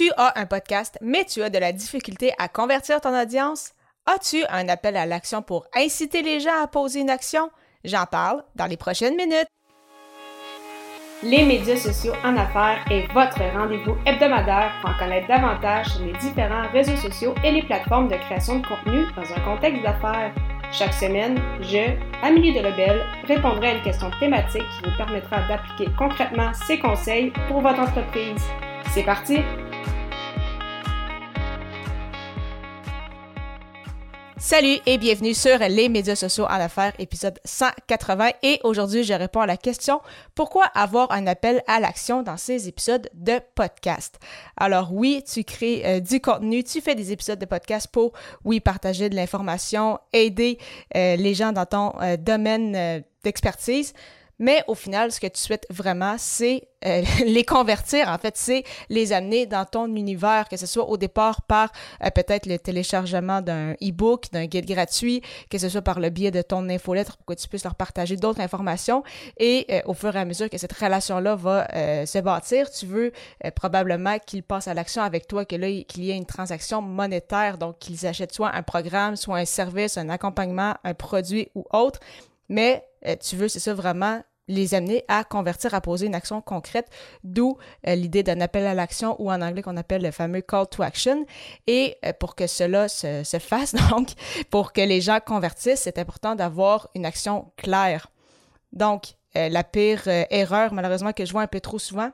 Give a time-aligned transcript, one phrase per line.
[0.00, 3.72] Tu as un podcast, mais tu as de la difficulté à convertir ton audience?
[4.06, 7.50] As-tu un appel à l'action pour inciter les gens à poser une action?
[7.84, 9.48] J'en parle dans les prochaines minutes.
[11.22, 16.14] Les médias sociaux en affaires est votre rendez-vous hebdomadaire pour en connaître davantage sur les
[16.14, 20.32] différents réseaux sociaux et les plateformes de création de contenu dans un contexte d'affaires.
[20.72, 21.92] Chaque semaine, je,
[22.22, 27.34] Amélie de Lebel, répondrai à une question thématique qui vous permettra d'appliquer concrètement ces conseils
[27.48, 28.42] pour votre entreprise.
[28.94, 29.40] C'est parti!
[34.40, 38.30] Salut et bienvenue sur les médias sociaux en affaires, épisode 180.
[38.42, 40.00] Et aujourd'hui, je réponds à la question
[40.34, 44.18] pourquoi avoir un appel à l'action dans ces épisodes de podcast?
[44.56, 48.60] Alors oui, tu crées euh, du contenu, tu fais des épisodes de podcast pour, oui,
[48.60, 50.56] partager de l'information, aider
[50.96, 53.92] euh, les gens dans ton euh, domaine d'expertise.
[54.40, 58.08] Mais au final, ce que tu souhaites vraiment, c'est euh, les convertir.
[58.08, 61.70] En fait, c'est les amener dans ton univers, que ce soit au départ par
[62.02, 66.30] euh, peut-être le téléchargement d'un e-book, d'un guide gratuit, que ce soit par le biais
[66.30, 69.04] de ton infolettre pour que tu puisses leur partager d'autres informations.
[69.36, 71.66] Et euh, au fur et à mesure que cette relation-là va
[72.06, 73.12] se bâtir, tu veux
[73.54, 77.58] probablement qu'ils passent à l'action avec toi, que là, qu'il y ait une transaction monétaire,
[77.58, 82.00] donc qu'ils achètent soit un programme, soit un service, un accompagnement, un produit ou autre.
[82.48, 82.84] Mais
[83.20, 86.88] tu veux, c'est ça vraiment, les amener à convertir, à poser une action concrète,
[87.24, 87.56] d'où
[87.86, 90.82] euh, l'idée d'un appel à l'action ou en anglais qu'on appelle le fameux call to
[90.82, 91.24] action.
[91.66, 94.10] Et euh, pour que cela se, se, fasse, donc,
[94.50, 98.08] pour que les gens convertissent, c'est important d'avoir une action claire.
[98.72, 102.10] Donc, euh, la pire erreur, malheureusement, que je vois un peu trop souvent,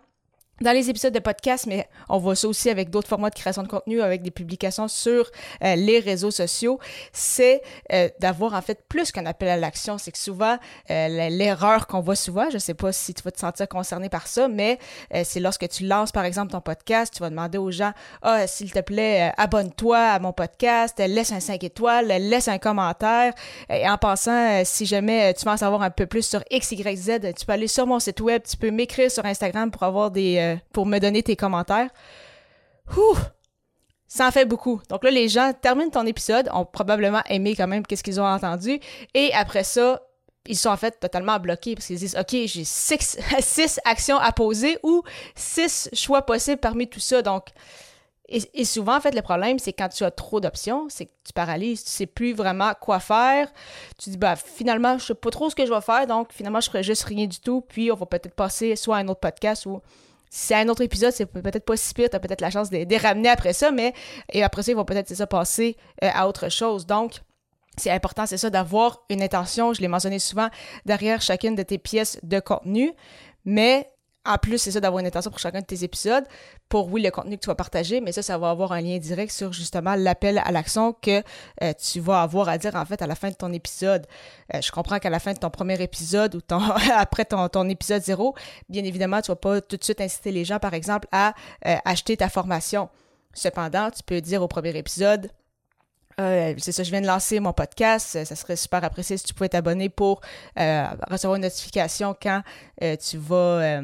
[0.61, 3.62] dans les épisodes de podcast, mais on voit ça aussi avec d'autres formats de création
[3.62, 5.31] de contenu, avec des publications sur
[5.62, 6.79] euh, les réseaux sociaux,
[7.12, 7.62] c'est
[7.93, 9.99] euh, d'avoir en fait plus qu'un appel à l'action.
[9.99, 10.57] C'est que souvent,
[10.91, 14.27] euh, l'erreur qu'on voit souvent, je sais pas si tu vas te sentir concerné par
[14.27, 14.79] ça, mais
[15.25, 18.73] c'est lorsque tu lances par exemple ton podcast, tu vas demander aux gens, ah, s'il
[18.73, 23.33] te plaît, abonne-toi à mon podcast, laisse un 5 étoiles, laisse un commentaire.
[23.69, 26.97] Et en passant, si jamais tu veux en savoir un peu plus sur X, Y,
[26.97, 30.11] Z, tu peux aller sur mon site web, tu peux m'écrire sur Instagram pour avoir
[30.11, 31.91] des euh, pour me donner tes commentaires.
[32.97, 33.17] Ouh!
[34.09, 34.81] Ça en fait beaucoup.
[34.89, 38.27] Donc là, les gens terminent ton épisode, ont probablement aimé quand même qu'est-ce qu'ils ont
[38.27, 38.79] entendu,
[39.15, 40.01] et après ça,
[40.49, 44.33] ils sont en fait totalement bloqués parce qu'ils disent OK, j'ai six, six, actions à
[44.33, 45.03] poser ou
[45.35, 47.23] six choix possibles parmi tout ça.
[47.23, 47.49] Donc,
[48.29, 51.33] et, souvent, en fait, le problème, c'est quand tu as trop d'options, c'est que tu
[51.33, 53.49] paralyses, tu sais plus vraiment quoi faire.
[53.99, 56.61] Tu dis, bah, finalement, je sais pas trop ce que je vais faire, donc finalement,
[56.61, 59.21] je ferai juste rien du tout, puis on va peut-être passer soit à un autre
[59.21, 59.81] podcast ou
[60.37, 62.85] si c'est un autre épisode, c'est peut-être pas si pire, t'as peut-être la chance de,
[62.87, 63.95] les ramener après ça, mais
[64.31, 66.85] et après ça, ils vont peut-être passer euh, à autre chose.
[66.85, 67.23] Donc,
[67.79, 70.51] c'est important, c'est ça, d'avoir une intention, je l'ai mentionné souvent,
[70.85, 72.93] derrière chacune de tes pièces de contenu,
[73.47, 73.91] mais
[74.26, 76.25] en plus, c'est ça d'avoir une intention pour chacun de tes épisodes,
[76.69, 78.98] pour oui, le contenu que tu vas partager, mais ça, ça va avoir un lien
[78.98, 81.22] direct sur justement l'appel à l'action que
[81.62, 84.06] euh, tu vas avoir à dire en fait à la fin de ton épisode.
[84.54, 86.60] Euh, je comprends qu'à la fin de ton premier épisode ou ton,
[86.94, 88.34] après ton, ton, épisode zéro,
[88.69, 91.34] bien évidemment, tu vas pas tout de suite inciter les gens, par exemple, à
[91.66, 92.88] euh, acheter ta formation.
[93.32, 95.31] Cependant, tu peux dire au premier épisode,
[96.19, 98.25] c'est ça, je viens de lancer mon podcast.
[98.25, 100.22] Ça serait super apprécié si tu pouvais t'abonner pour
[100.56, 102.41] recevoir une notification quand
[102.81, 103.82] tu vas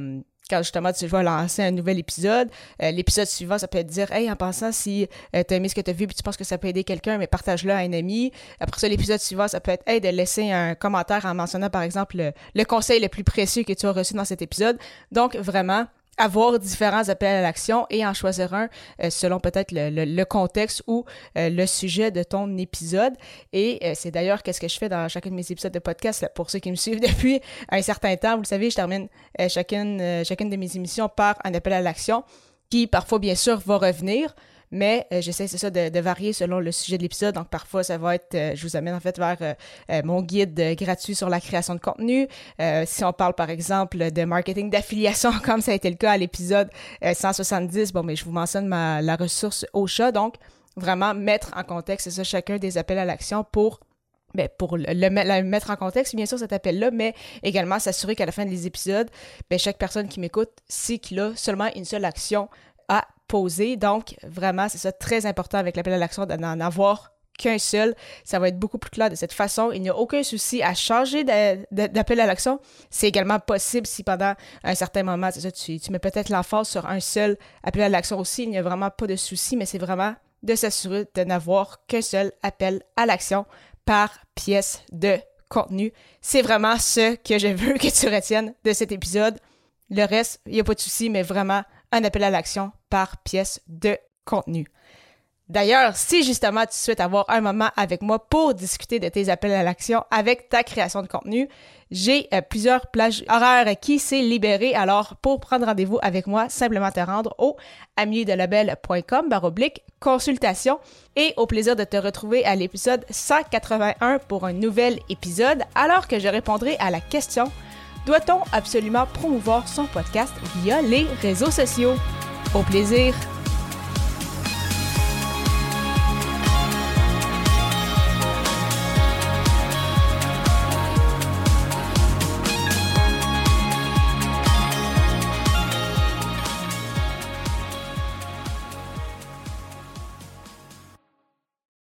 [0.53, 2.51] quand justement tu vas lancer un nouvel épisode.
[2.83, 5.69] Euh, l'épisode suivant, ça peut être dire Hey, en pensant, si euh, tu as aimé
[5.69, 7.73] ce que tu as vu puis tu penses que ça peut aider quelqu'un, mais partage-le
[7.73, 8.33] à un ami.
[8.61, 11.83] Après ça, l'épisode suivant, ça peut être Hey, de laisser un commentaire en mentionnant par
[11.83, 14.79] exemple le conseil le plus précieux que tu as reçu dans cet épisode.
[15.11, 15.87] Donc, vraiment,
[16.19, 18.69] avoir différents appels à l'action et en choisir un
[19.03, 21.05] euh, selon peut-être le, contexte ou
[21.39, 23.15] euh, le sujet de ton épisode.
[23.53, 26.29] Et euh, c'est d'ailleurs qu'est-ce que je fais dans chacun de mes épisodes de podcast.
[26.35, 27.41] Pour ceux qui me suivent depuis
[27.71, 29.09] un certain temps, vous le savez, je termine
[29.49, 32.25] chacune, chacune de mes émissions par un appel à l'action
[32.71, 34.35] qui parfois bien sûr va revenir
[34.73, 37.35] mais euh, j'essaie, c'est ça, de, varier selon le sujet de l'épisode.
[37.35, 40.59] Donc, parfois, ça va être, euh, je vous amène en fait vers euh, mon guide
[40.77, 42.27] gratuit sur la création de contenu.
[42.87, 46.17] si on parle, par exemple, de marketing d'affiliation, comme ça a été le cas à
[46.17, 46.71] l'épisode
[47.03, 50.11] 170, bon, mais je vous mentionne ma, la ressource chat.
[50.11, 50.37] Donc,
[50.77, 53.81] vraiment mettre en contexte, c'est ça, chacun des appels à l'action pour
[54.35, 55.11] ben, pour le,
[55.43, 59.11] mettre en contexte, bien sûr, cet appel-là, mais également s'assurer qu'à la fin des épisodes,
[59.51, 62.49] ben, chaque personne qui m'écoute sait qu'il a seulement une seule action
[63.77, 67.95] Donc, vraiment, c'est ça très important avec l'appel à l'action d'en avoir qu'un seul.
[68.25, 69.71] Ça va être beaucoup plus clair de cette façon.
[69.73, 72.61] Il n'y a aucun souci à changer d'appel à l'action.
[72.91, 76.87] C'est également possible si pendant un certain moment, ça, tu, tu mets peut-être l'emphase sur
[76.87, 78.43] un seul appel à l'action aussi.
[78.45, 82.03] Il n'y a vraiment pas de souci, mais c'est vraiment de s'assurer de n'avoir qu'un
[82.03, 83.47] seul appel à l'action
[83.85, 85.19] par pièce de
[85.49, 85.93] contenu.
[86.21, 89.39] C'est vraiment ce que je veux que tu retiennes de cet épisode.
[89.91, 93.19] Le reste, il n'y a pas de souci, mais vraiment un appel à l'action par
[93.19, 94.67] pièce de contenu.
[95.53, 99.53] D'ailleurs, si justement tu souhaites avoir un moment avec moi pour discuter de tes appels
[99.53, 101.47] à l'action avec ta création de contenu,
[101.91, 104.75] j'ai euh, plusieurs plages horaires qui s'est libérées.
[104.75, 107.59] Alors, pour prendre rendez-vous avec moi, simplement te rendre au
[107.99, 110.81] amiedelabel.com baroblique consultation
[111.17, 116.19] et au plaisir de te retrouver à l'épisode 181 pour un nouvel épisode alors que
[116.19, 117.53] je répondrai à la question
[118.07, 121.95] doit-on absolument promouvoir son podcast via les réseaux sociaux?
[122.55, 123.15] Au plaisir!